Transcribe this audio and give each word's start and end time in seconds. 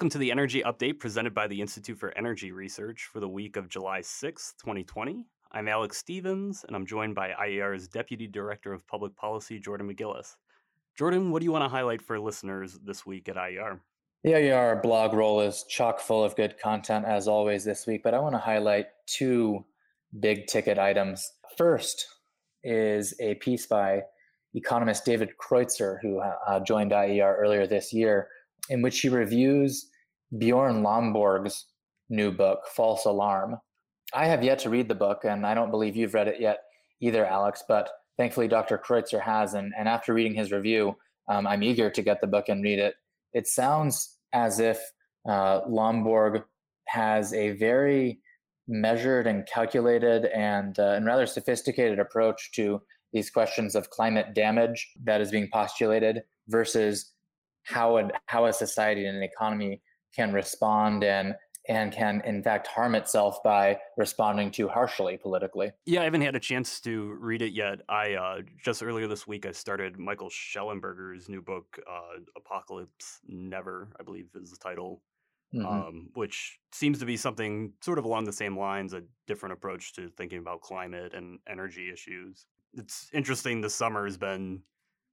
Welcome 0.00 0.12
to 0.12 0.18
the 0.18 0.32
Energy 0.32 0.62
Update 0.62 0.98
presented 0.98 1.34
by 1.34 1.46
the 1.46 1.60
Institute 1.60 1.98
for 1.98 2.16
Energy 2.16 2.52
Research 2.52 3.10
for 3.12 3.20
the 3.20 3.28
week 3.28 3.58
of 3.58 3.68
July 3.68 4.00
6, 4.00 4.54
2020. 4.58 5.26
I'm 5.52 5.68
Alex 5.68 5.98
Stevens, 5.98 6.64
and 6.66 6.74
I'm 6.74 6.86
joined 6.86 7.14
by 7.14 7.32
IER's 7.32 7.86
Deputy 7.86 8.26
Director 8.26 8.72
of 8.72 8.86
Public 8.86 9.14
Policy, 9.14 9.58
Jordan 9.58 9.92
McGillis. 9.92 10.36
Jordan, 10.96 11.30
what 11.30 11.40
do 11.40 11.44
you 11.44 11.52
want 11.52 11.66
to 11.66 11.68
highlight 11.68 12.00
for 12.00 12.18
listeners 12.18 12.78
this 12.82 13.04
week 13.04 13.28
at 13.28 13.36
IER? 13.36 13.82
The 14.24 14.36
IER 14.36 14.80
blog 14.82 15.12
roll 15.12 15.42
is 15.42 15.66
chock 15.68 16.00
full 16.00 16.24
of 16.24 16.34
good 16.34 16.58
content 16.58 17.04
as 17.04 17.28
always 17.28 17.62
this 17.62 17.86
week, 17.86 18.00
but 18.02 18.14
I 18.14 18.20
want 18.20 18.34
to 18.34 18.40
highlight 18.40 18.86
two 19.04 19.66
big 20.18 20.46
ticket 20.46 20.78
items. 20.78 21.30
First 21.58 22.06
is 22.64 23.12
a 23.20 23.34
piece 23.34 23.66
by 23.66 24.00
economist 24.54 25.04
David 25.04 25.32
Kreutzer, 25.38 25.98
who 26.00 26.20
uh, 26.20 26.60
joined 26.60 26.92
IER 26.92 27.36
earlier 27.38 27.66
this 27.66 27.92
year, 27.92 28.28
in 28.68 28.82
which 28.82 29.00
he 29.00 29.08
reviews 29.08 29.88
Bjorn 30.36 30.82
Lomborg's 30.82 31.66
new 32.08 32.30
book, 32.30 32.60
False 32.74 33.04
Alarm. 33.04 33.56
I 34.12 34.26
have 34.26 34.42
yet 34.42 34.58
to 34.60 34.70
read 34.70 34.88
the 34.88 34.94
book, 34.94 35.24
and 35.24 35.46
I 35.46 35.54
don't 35.54 35.70
believe 35.70 35.96
you've 35.96 36.14
read 36.14 36.28
it 36.28 36.40
yet 36.40 36.58
either, 37.00 37.24
Alex, 37.24 37.62
but 37.66 37.90
thankfully 38.16 38.48
Dr. 38.48 38.78
Kreutzer 38.78 39.20
has. 39.20 39.54
And, 39.54 39.72
and 39.78 39.88
after 39.88 40.12
reading 40.12 40.34
his 40.34 40.52
review, 40.52 40.96
um, 41.28 41.46
I'm 41.46 41.62
eager 41.62 41.90
to 41.90 42.02
get 42.02 42.20
the 42.20 42.26
book 42.26 42.48
and 42.48 42.62
read 42.62 42.78
it. 42.78 42.94
It 43.32 43.46
sounds 43.46 44.18
as 44.32 44.58
if 44.58 44.80
uh, 45.28 45.62
Lomborg 45.62 46.42
has 46.88 47.32
a 47.32 47.52
very 47.52 48.20
measured 48.66 49.26
and 49.26 49.46
calculated 49.46 50.26
and, 50.26 50.78
uh, 50.78 50.90
and 50.90 51.06
rather 51.06 51.26
sophisticated 51.26 51.98
approach 51.98 52.50
to 52.52 52.80
these 53.12 53.30
questions 53.30 53.74
of 53.74 53.90
climate 53.90 54.34
damage 54.34 54.92
that 55.04 55.20
is 55.20 55.30
being 55.30 55.48
postulated 55.52 56.22
versus 56.48 57.12
how 57.64 57.98
a, 57.98 58.08
how 58.26 58.46
a 58.46 58.52
society 58.52 59.06
and 59.06 59.16
an 59.16 59.22
economy 59.22 59.80
can 60.14 60.32
respond 60.32 61.04
and 61.04 61.34
and 61.68 61.92
can 61.92 62.22
in 62.24 62.42
fact 62.42 62.66
harm 62.66 62.94
itself 62.94 63.42
by 63.44 63.78
responding 63.96 64.50
too 64.50 64.66
harshly 64.66 65.18
politically. 65.18 65.70
Yeah, 65.84 66.00
I 66.00 66.04
haven't 66.04 66.22
had 66.22 66.34
a 66.34 66.40
chance 66.40 66.80
to 66.80 67.16
read 67.20 67.42
it 67.42 67.52
yet. 67.52 67.80
I 67.88 68.14
uh, 68.14 68.38
just 68.64 68.82
earlier 68.82 69.06
this 69.06 69.26
week 69.26 69.46
I 69.46 69.52
started 69.52 69.98
Michael 69.98 70.30
Shellenberger's 70.30 71.28
new 71.28 71.42
book, 71.42 71.78
uh, 71.88 72.20
Apocalypse 72.36 73.20
Never, 73.28 73.88
I 74.00 74.02
believe 74.02 74.26
is 74.34 74.50
the 74.50 74.56
title, 74.56 75.02
mm-hmm. 75.54 75.66
um, 75.66 76.08
which 76.14 76.58
seems 76.72 76.98
to 76.98 77.06
be 77.06 77.16
something 77.16 77.72
sort 77.82 77.98
of 77.98 78.04
along 78.04 78.24
the 78.24 78.32
same 78.32 78.58
lines, 78.58 78.94
a 78.94 79.02
different 79.26 79.52
approach 79.52 79.92
to 79.94 80.08
thinking 80.16 80.38
about 80.38 80.62
climate 80.62 81.12
and 81.14 81.38
energy 81.48 81.90
issues. 81.92 82.46
It's 82.74 83.10
interesting. 83.12 83.60
The 83.60 83.70
summer 83.70 84.06
has 84.06 84.16
been 84.16 84.62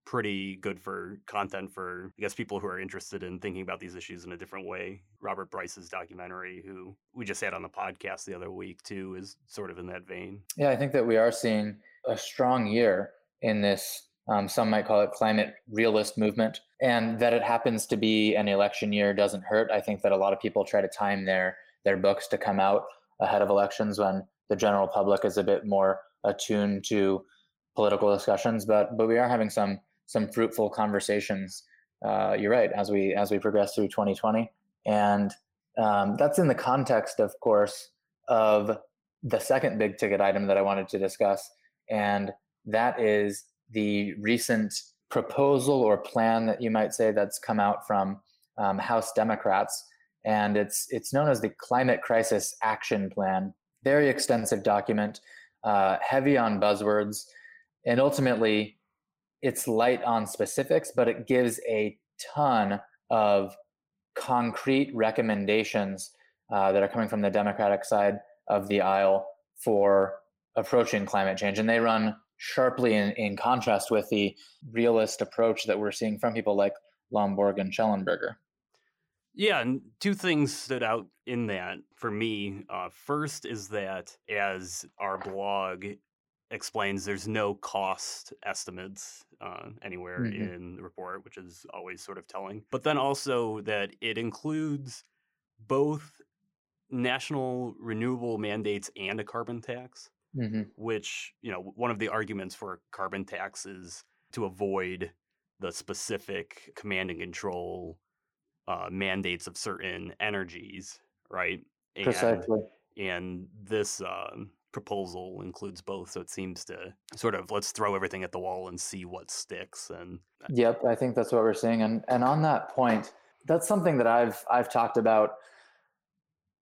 pretty 0.08 0.56
good 0.56 0.80
for 0.80 1.20
content 1.26 1.70
for 1.70 2.14
I 2.18 2.22
guess 2.22 2.34
people 2.34 2.62
who 2.62 2.68
are 2.68 2.80
interested 2.80 3.24
in 3.24 3.40
thinking 3.40 3.62
about 3.62 3.82
these 3.82 3.94
issues 3.94 4.24
in 4.24 4.32
a 4.32 4.38
different 4.38 4.66
way. 4.66 5.02
Robert 5.20 5.52
Bryce's 5.52 5.90
documentary, 5.90 6.64
who 6.66 6.96
we 7.14 7.26
just 7.26 7.42
had 7.42 7.54
on 7.54 7.62
the 7.62 7.68
podcast 7.68 8.24
the 8.24 8.34
other 8.34 8.50
week 8.50 8.82
too, 8.84 9.16
is 9.20 9.36
sort 9.48 9.70
of 9.70 9.80
in 9.80 9.86
that 9.88 10.08
vein. 10.08 10.40
Yeah, 10.56 10.70
I 10.70 10.78
think 10.78 10.94
that 10.94 11.06
we 11.06 11.18
are 11.18 11.30
seeing 11.30 11.76
a 12.08 12.18
strong 12.18 12.68
year 12.68 13.12
in 13.42 13.60
this. 13.60 14.08
Um, 14.30 14.48
some 14.48 14.70
might 14.70 14.86
call 14.86 15.02
it 15.02 15.12
climate 15.12 15.56
realist 15.70 16.18
movement, 16.18 16.62
and 16.82 17.20
that 17.20 17.34
it 17.34 17.44
happens 17.44 17.86
to 17.88 17.98
be 17.98 18.34
an 18.36 18.48
election 18.48 18.94
year 18.94 19.14
doesn't 19.14 19.44
hurt. 19.44 19.70
I 19.72 19.82
think 19.82 20.02
that 20.04 20.14
a 20.14 20.18
lot 20.18 20.32
of 20.32 20.40
people 20.40 20.64
try 20.64 20.80
to 20.80 20.88
time 20.88 21.26
their 21.26 21.58
their 21.84 21.98
books 21.98 22.28
to 22.30 22.38
come 22.38 22.62
out 22.62 22.84
ahead 23.20 23.42
of 23.42 23.50
elections 23.50 24.00
when 24.00 24.26
the 24.50 24.56
general 24.56 24.88
public 24.88 25.26
is 25.26 25.38
a 25.38 25.44
bit 25.44 25.66
more 25.66 26.00
attuned 26.24 26.86
to 26.86 27.26
political 27.76 28.14
discussions. 28.14 28.64
But 28.66 28.96
but 28.98 29.08
we 29.08 29.18
are 29.18 29.28
having 29.28 29.50
some 29.50 29.82
some 30.08 30.28
fruitful 30.30 30.70
conversations. 30.72 31.64
Uh, 32.04 32.36
you're 32.38 32.52
right 32.52 32.72
as 32.76 32.90
we 32.90 33.14
as 33.14 33.30
we 33.30 33.38
progress 33.38 33.76
through 33.76 33.88
2020, 33.88 34.52
and 34.86 35.32
um, 35.78 36.16
that's 36.18 36.40
in 36.40 36.48
the 36.48 36.56
context, 36.56 37.20
of 37.20 37.40
course, 37.40 37.90
of 38.28 38.78
the 39.24 39.40
second 39.40 39.78
big 39.78 39.98
ticket 39.98 40.22
item 40.22 40.48
that 40.48 40.58
I 40.58 40.62
wanted 40.62 40.88
to 40.90 41.00
discuss, 41.00 41.50
and 41.90 42.32
that 42.66 43.00
is 43.00 43.46
the 43.72 44.14
recent 44.16 44.74
proposal 45.10 45.82
or 45.82 45.98
plan 45.98 46.46
that 46.48 46.62
you 46.62 46.72
might 46.72 46.94
say 46.94 47.12
that's 47.12 47.40
come 47.40 47.60
out 47.60 47.86
from 47.88 48.20
um, 48.58 48.78
House 48.78 49.12
Democrats, 49.14 49.86
and 50.26 50.58
it's 50.58 50.88
it's 50.90 51.14
known 51.14 51.30
as 51.30 51.42
the 51.42 51.50
Climate 51.50 52.02
Crisis 52.02 52.56
Action 52.64 53.10
Plan. 53.10 53.54
Very 53.84 54.10
extensive 54.10 54.64
document, 54.64 55.22
uh, 55.64 55.98
heavy 56.08 56.38
on 56.38 56.60
buzzwords, 56.60 57.26
and 57.86 58.00
ultimately 58.00 58.77
it's 59.42 59.68
light 59.68 60.04
on 60.04 60.28
specifics, 60.28 60.92
but 60.96 61.08
it 61.08 61.28
gives 61.28 61.60
a 61.68 61.98
ton 62.34 62.80
of 63.10 63.56
concrete 64.16 64.92
recommendations 64.94 66.12
uh, 66.52 66.72
that 66.72 66.84
are 66.84 66.88
coming 66.88 67.08
from 67.08 67.22
the 67.22 67.30
Democratic 67.30 67.86
side 67.86 68.20
of 68.48 68.68
the 68.68 68.82
aisle 68.82 69.28
for 69.58 70.16
approaching 70.56 71.06
climate 71.06 71.38
change. 71.38 71.60
And 71.60 71.70
they 71.70 71.80
run 71.80 72.16
sharply 72.38 72.94
in, 72.94 73.12
in 73.12 73.36
contrast 73.36 73.92
with 73.92 74.10
the 74.10 74.36
realist 74.72 75.22
approach 75.22 75.66
that 75.66 75.80
we're 75.80 75.92
seeing 75.92 76.20
from 76.20 76.34
people 76.34 76.56
like 76.56 76.74
Lomborg 77.14 77.60
and 77.60 77.72
Shellenberger. 77.72 78.36
Yeah, 79.34 79.62
and 79.62 79.82
two 80.00 80.16
things 80.16 80.56
stood 80.56 80.82
out 80.82 81.06
in 81.28 81.48
that 81.48 81.78
for 81.96 82.10
me. 82.10 82.64
Uh, 82.70 82.90
first 82.92 83.46
is 83.46 83.68
that 83.70 84.18
as 84.28 84.84
our 85.00 85.20
blog 85.20 85.86
explains 86.52 87.04
there's 87.04 87.28
no 87.28 87.56
cost 87.56 88.34
estimates 88.46 89.26
uh, 89.42 89.70
anywhere 89.82 90.22
mm-hmm. 90.22 90.42
in 90.42 90.76
the 90.78 90.82
report, 90.82 91.24
which 91.26 91.38
is 91.38 91.66
always 91.74 92.02
sort 92.02 92.18
of 92.18 92.28
telling. 92.28 92.64
But 92.72 92.84
then 92.84 92.98
also 92.98 93.62
that 93.62 93.92
it 94.02 94.18
includes 94.18 95.04
both 95.68 96.22
national 96.90 97.76
renewable 97.80 98.38
mandates 98.38 98.90
and 98.98 99.20
a 99.20 99.24
carbon 99.24 99.62
tax, 99.62 100.10
mm-hmm. 100.36 100.64
which, 100.76 101.34
you 101.42 101.52
know, 101.52 101.74
one 101.76 101.92
of 101.92 102.00
the 102.00 102.08
arguments 102.08 102.56
for 102.56 102.82
carbon 102.92 103.26
tax 103.26 103.66
is 103.66 104.04
to 104.32 104.46
avoid 104.46 105.12
the 105.60 105.72
specific 105.72 106.72
command 106.76 107.10
and 107.10 107.20
control 107.20 107.98
uh, 108.68 108.88
mandates 108.92 109.48
of 109.48 109.58
certain 109.58 110.14
energies, 110.20 111.00
right? 111.30 111.62
And, 111.96 112.06
Precisely. 112.06 112.60
And 112.98 113.48
this 113.64 114.02
um, 114.02 114.52
proposal 114.72 115.42
includes 115.44 115.82
both 115.82 116.12
so 116.12 116.22
it 116.22 116.30
seems 116.30 116.64
to 116.66 116.94
sort 117.16 117.34
of 117.34 117.50
let's 117.52 117.72
throw 117.72 117.96
everything 117.96 118.24
at 118.24 118.32
the 118.32 118.40
wall 118.40 118.68
and 118.68 118.80
see 118.80 119.06
what 119.06 119.32
sticks 119.32 119.90
and 119.90 120.20
uh 120.44 120.48
yep 120.50 120.84
i 120.86 120.94
think 120.94 121.16
that's 121.16 121.32
what 121.32 121.42
we're 121.42 121.54
seeing 121.54 121.82
and 121.82 122.04
and 122.10 122.24
on 122.24 122.42
that 122.42 122.70
point 122.70 123.14
that's 123.46 123.68
something 123.68 123.98
that 123.98 124.08
i've 124.08 124.44
i've 124.52 124.72
talked 124.72 124.98
about 124.98 125.32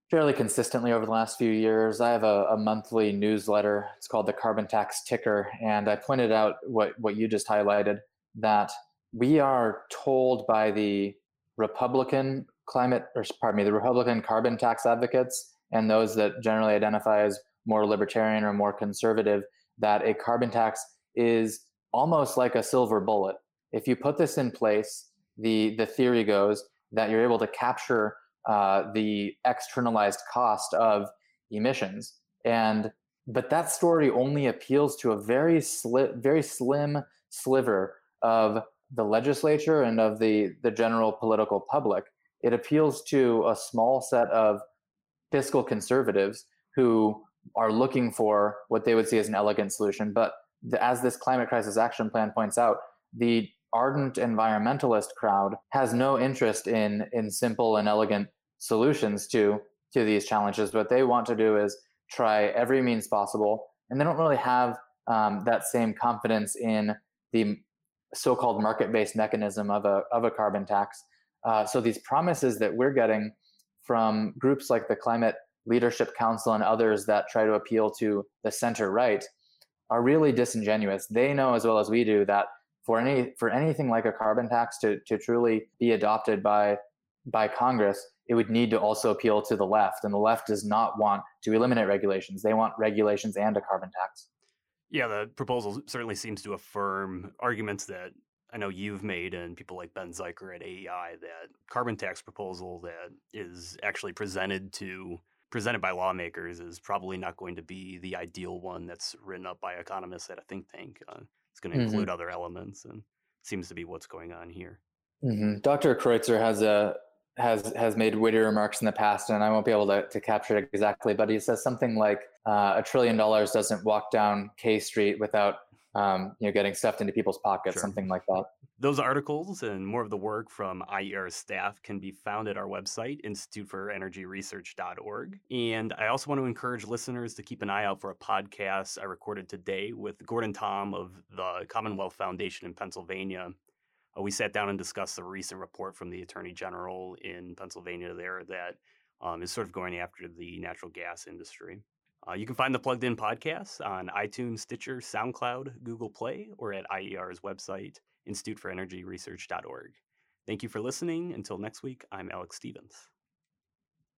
fairly 0.09 0.33
consistently 0.33 0.91
over 0.91 1.05
the 1.05 1.11
last 1.11 1.37
few 1.37 1.51
years. 1.51 1.99
I 1.99 2.11
have 2.11 2.23
a, 2.23 2.45
a 2.51 2.57
monthly 2.57 3.11
newsletter. 3.11 3.89
It's 3.97 4.07
called 4.07 4.27
the 4.27 4.33
carbon 4.33 4.67
tax 4.67 5.03
ticker 5.03 5.49
and 5.61 5.87
i 5.89 5.95
pointed 5.95 6.31
out 6.31 6.55
what 6.67 6.97
what 6.99 7.15
you 7.15 7.27
just 7.27 7.47
highlighted 7.47 7.99
that 8.35 8.71
we 9.13 9.39
are 9.39 9.83
told 9.89 10.45
by 10.47 10.71
the 10.71 11.15
republican 11.57 12.45
climate 12.65 13.05
or 13.15 13.23
pardon 13.39 13.57
me 13.57 13.63
the 13.63 13.73
republican 13.73 14.21
carbon 14.21 14.57
tax 14.57 14.85
advocates 14.85 15.53
and 15.71 15.89
those 15.89 16.15
that 16.15 16.41
generally 16.41 16.73
identify 16.73 17.21
as 17.23 17.39
more 17.65 17.85
libertarian 17.85 18.43
or 18.43 18.53
more 18.53 18.73
conservative 18.73 19.43
that 19.79 20.07
a 20.07 20.13
carbon 20.13 20.49
tax 20.49 20.83
is 21.15 21.65
almost 21.91 22.37
like 22.37 22.55
a 22.55 22.63
silver 22.63 22.99
bullet. 22.99 23.35
If 23.71 23.87
you 23.87 23.95
put 23.95 24.17
this 24.17 24.37
in 24.37 24.51
place, 24.51 25.09
the 25.37 25.75
the 25.77 25.85
theory 25.85 26.23
goes 26.23 26.63
that 26.91 27.09
you're 27.09 27.23
able 27.23 27.39
to 27.39 27.47
capture 27.47 28.15
uh, 28.47 28.91
the 28.93 29.33
externalized 29.45 30.19
cost 30.31 30.73
of 30.73 31.07
emissions, 31.51 32.15
and 32.45 32.91
but 33.27 33.49
that 33.49 33.71
story 33.71 34.09
only 34.09 34.45
appeals 34.47 34.95
to 34.97 35.11
a 35.11 35.21
very 35.21 35.57
sli- 35.57 36.15
very 36.21 36.43
slim 36.43 36.99
sliver 37.29 37.95
of 38.21 38.63
the 38.93 39.03
legislature 39.03 39.83
and 39.83 39.99
of 39.99 40.19
the 40.19 40.53
the 40.63 40.71
general 40.71 41.11
political 41.11 41.59
public. 41.59 42.05
It 42.41 42.53
appeals 42.53 43.03
to 43.05 43.47
a 43.47 43.55
small 43.55 44.01
set 44.01 44.29
of 44.29 44.61
fiscal 45.31 45.63
conservatives 45.63 46.45
who 46.75 47.24
are 47.55 47.71
looking 47.71 48.11
for 48.11 48.57
what 48.69 48.85
they 48.85 48.95
would 48.95 49.07
see 49.07 49.17
as 49.17 49.27
an 49.27 49.35
elegant 49.35 49.73
solution. 49.73 50.13
But 50.13 50.33
the, 50.61 50.83
as 50.83 51.01
this 51.01 51.15
climate 51.15 51.49
crisis 51.49 51.77
action 51.77 52.09
plan 52.09 52.31
points 52.31 52.57
out, 52.57 52.77
the 53.15 53.49
ardent 53.73 54.15
environmentalist 54.15 55.09
crowd 55.17 55.55
has 55.69 55.93
no 55.93 56.19
interest 56.19 56.67
in 56.67 57.05
in 57.11 57.29
simple 57.29 57.77
and 57.77 57.87
elegant 57.87 58.27
solutions 58.57 59.27
to 59.27 59.59
to 59.93 60.03
these 60.03 60.25
challenges. 60.25 60.73
What 60.73 60.89
they 60.89 61.03
want 61.03 61.25
to 61.27 61.35
do 61.35 61.57
is 61.57 61.77
try 62.11 62.45
every 62.47 62.81
means 62.81 63.07
possible, 63.07 63.65
and 63.89 63.99
they 63.99 64.05
don't 64.05 64.17
really 64.17 64.37
have 64.37 64.77
um, 65.07 65.43
that 65.45 65.65
same 65.65 65.93
confidence 65.93 66.55
in 66.55 66.95
the 67.31 67.57
so-called 68.13 68.61
market-based 68.61 69.15
mechanism 69.15 69.69
of 69.69 69.85
a 69.85 70.03
of 70.11 70.23
a 70.23 70.31
carbon 70.31 70.65
tax. 70.65 71.03
Uh, 71.43 71.65
so 71.65 71.79
these 71.79 71.99
promises 71.99 72.57
that 72.59 72.73
we're 72.73 72.93
getting 72.93 73.31
from 73.83 74.33
groups 74.39 74.69
like 74.69 74.87
the 74.87 74.95
Climate 74.95 75.35
Leadership 75.65 76.15
Council 76.15 76.53
and 76.53 76.63
others 76.63 77.05
that 77.05 77.29
try 77.29 77.45
to 77.45 77.53
appeal 77.53 77.89
to 77.91 78.25
the 78.43 78.51
center 78.51 78.91
right 78.91 79.23
are 79.89 80.01
really 80.01 80.31
disingenuous. 80.31 81.07
They 81.07 81.33
know 81.33 81.53
as 81.53 81.65
well 81.65 81.79
as 81.79 81.89
we 81.89 82.03
do 82.03 82.25
that 82.25 82.47
for 82.83 82.99
any 82.99 83.33
for 83.37 83.49
anything 83.49 83.89
like 83.89 84.05
a 84.05 84.11
carbon 84.11 84.47
tax 84.47 84.77
to, 84.79 84.99
to 85.07 85.17
truly 85.17 85.67
be 85.79 85.91
adopted 85.91 86.43
by 86.43 86.77
by 87.25 87.47
Congress, 87.47 88.03
it 88.27 88.35
would 88.35 88.49
need 88.49 88.69
to 88.69 88.79
also 88.79 89.11
appeal 89.11 89.41
to 89.41 89.55
the 89.55 89.65
left. 89.65 90.03
And 90.03 90.13
the 90.13 90.17
left 90.19 90.47
does 90.47 90.63
not 90.63 90.99
want 90.99 91.23
to 91.43 91.53
eliminate 91.53 91.87
regulations. 91.87 92.43
They 92.43 92.53
want 92.53 92.73
regulations 92.77 93.35
and 93.35 93.57
a 93.57 93.61
carbon 93.61 93.89
tax. 93.99 94.27
Yeah, 94.91 95.07
the 95.07 95.29
proposal 95.35 95.81
certainly 95.87 96.15
seems 96.15 96.43
to 96.43 96.53
affirm 96.53 97.31
arguments 97.39 97.85
that 97.85 98.11
I 98.53 98.57
know 98.57 98.69
you've 98.69 99.03
made 99.03 99.33
and 99.33 99.57
people 99.57 99.75
like 99.75 99.93
Ben 99.93 100.11
Zycher 100.11 100.55
at 100.55 100.61
AEI 100.61 101.15
that 101.21 101.49
carbon 101.69 101.97
tax 101.97 102.21
proposal 102.21 102.79
that 102.81 103.09
is 103.33 103.75
actually 103.83 104.13
presented 104.13 104.71
to 104.73 105.19
presented 105.55 105.79
by 105.79 105.91
lawmakers 105.91 106.59
is 106.59 106.81
probably 106.81 107.15
not 107.15 107.37
going 107.37 107.55
to 107.55 107.61
be 107.61 107.97
the 107.99 108.13
ideal 108.13 108.59
one 108.59 108.85
that's 108.85 109.15
written 109.23 109.45
up 109.45 109.57
by 109.61 109.75
economists 109.75 110.29
at 110.29 110.37
a 110.37 110.41
think 110.49 110.69
tank. 110.69 111.01
Uh, 111.07 111.21
it's 111.49 111.61
going 111.61 111.71
to 111.71 111.79
mm-hmm. 111.79 111.87
include 111.87 112.09
other 112.09 112.29
elements, 112.29 112.83
and 112.83 113.01
seems 113.41 113.69
to 113.69 113.73
be 113.73 113.85
what's 113.85 114.05
going 114.05 114.33
on 114.33 114.49
here. 114.49 114.81
Mm-hmm. 115.23 115.59
Dr. 115.59 115.95
Kreutzer 115.95 116.37
has 116.37 116.61
a 116.61 116.97
has 117.37 117.71
has 117.73 117.95
made 117.95 118.15
witty 118.15 118.37
remarks 118.37 118.81
in 118.81 118.85
the 118.85 118.91
past, 118.91 119.29
and 119.29 119.41
I 119.41 119.49
won't 119.49 119.65
be 119.65 119.71
able 119.71 119.87
to, 119.87 120.05
to 120.09 120.19
capture 120.19 120.57
it 120.57 120.69
exactly, 120.73 121.13
but 121.13 121.29
he 121.29 121.39
says 121.39 121.63
something 121.63 121.95
like 121.95 122.19
uh, 122.45 122.73
a 122.75 122.83
trillion 122.83 123.15
dollars 123.15 123.51
doesn't 123.51 123.81
walk 123.85 124.11
down 124.11 124.49
K 124.57 124.77
Street 124.77 125.21
without 125.21 125.64
um, 125.95 126.35
you 126.39 126.47
know 126.47 126.53
getting 126.53 126.73
stuffed 126.73 127.01
into 127.01 127.13
people's 127.13 127.37
pockets, 127.39 127.73
sure. 127.73 127.81
something 127.81 128.07
like 128.07 128.25
that. 128.27 128.45
Those 128.77 128.99
articles 128.99 129.63
and 129.63 129.87
more 129.87 130.01
of 130.01 130.09
the 130.09 130.17
work 130.17 130.49
from 130.49 130.83
IER 130.89 131.29
staff 131.29 131.81
can 131.81 131.97
be 131.99 132.11
found 132.11 132.49
at 132.49 132.57
our 132.57 132.67
website, 132.67 133.23
instituteforenergyresearch.org. 133.25 135.39
And 135.49 135.93
I 135.93 136.07
also 136.07 136.29
want 136.29 136.41
to 136.41 136.45
encourage 136.45 136.85
listeners 136.85 137.35
to 137.35 137.43
keep 137.43 137.61
an 137.61 137.69
eye 137.69 137.85
out 137.85 138.01
for 138.01 138.11
a 138.11 138.15
podcast 138.15 138.99
I 138.99 139.05
recorded 139.05 139.47
today 139.47 139.93
with 139.93 140.25
Gordon 140.25 140.51
Tomb 140.51 140.93
of 140.93 141.13
the 141.33 141.65
Commonwealth 141.69 142.15
Foundation 142.15 142.67
in 142.67 142.73
Pennsylvania 142.73 143.53
uh, 144.17 144.21
we 144.21 144.31
sat 144.31 144.53
down 144.53 144.69
and 144.69 144.77
discussed 144.77 145.15
the 145.15 145.23
recent 145.23 145.59
report 145.59 145.95
from 145.95 146.09
the 146.09 146.21
Attorney 146.21 146.53
General 146.53 147.15
in 147.21 147.55
Pennsylvania 147.55 148.13
there 148.13 148.43
that 148.47 148.75
um, 149.21 149.41
is 149.41 149.51
sort 149.51 149.67
of 149.67 149.73
going 149.73 149.97
after 149.97 150.27
the 150.27 150.59
natural 150.59 150.91
gas 150.91 151.27
industry. 151.27 151.79
Uh, 152.27 152.33
you 152.33 152.45
can 152.45 152.55
find 152.55 152.73
the 152.73 152.79
Plugged 152.79 153.03
In 153.03 153.15
podcast 153.15 153.85
on 153.85 154.09
iTunes, 154.17 154.59
Stitcher, 154.59 154.97
SoundCloud, 154.97 155.83
Google 155.83 156.09
Play, 156.09 156.49
or 156.57 156.73
at 156.73 156.85
IER's 156.89 157.41
website, 157.41 157.97
instituteforenergyresearch.org. 158.27 159.91
Thank 160.47 160.63
you 160.63 160.69
for 160.69 160.79
listening. 160.79 161.33
Until 161.33 161.57
next 161.57 161.83
week, 161.83 162.03
I'm 162.11 162.31
Alex 162.31 162.55
Stevens. 162.55 163.09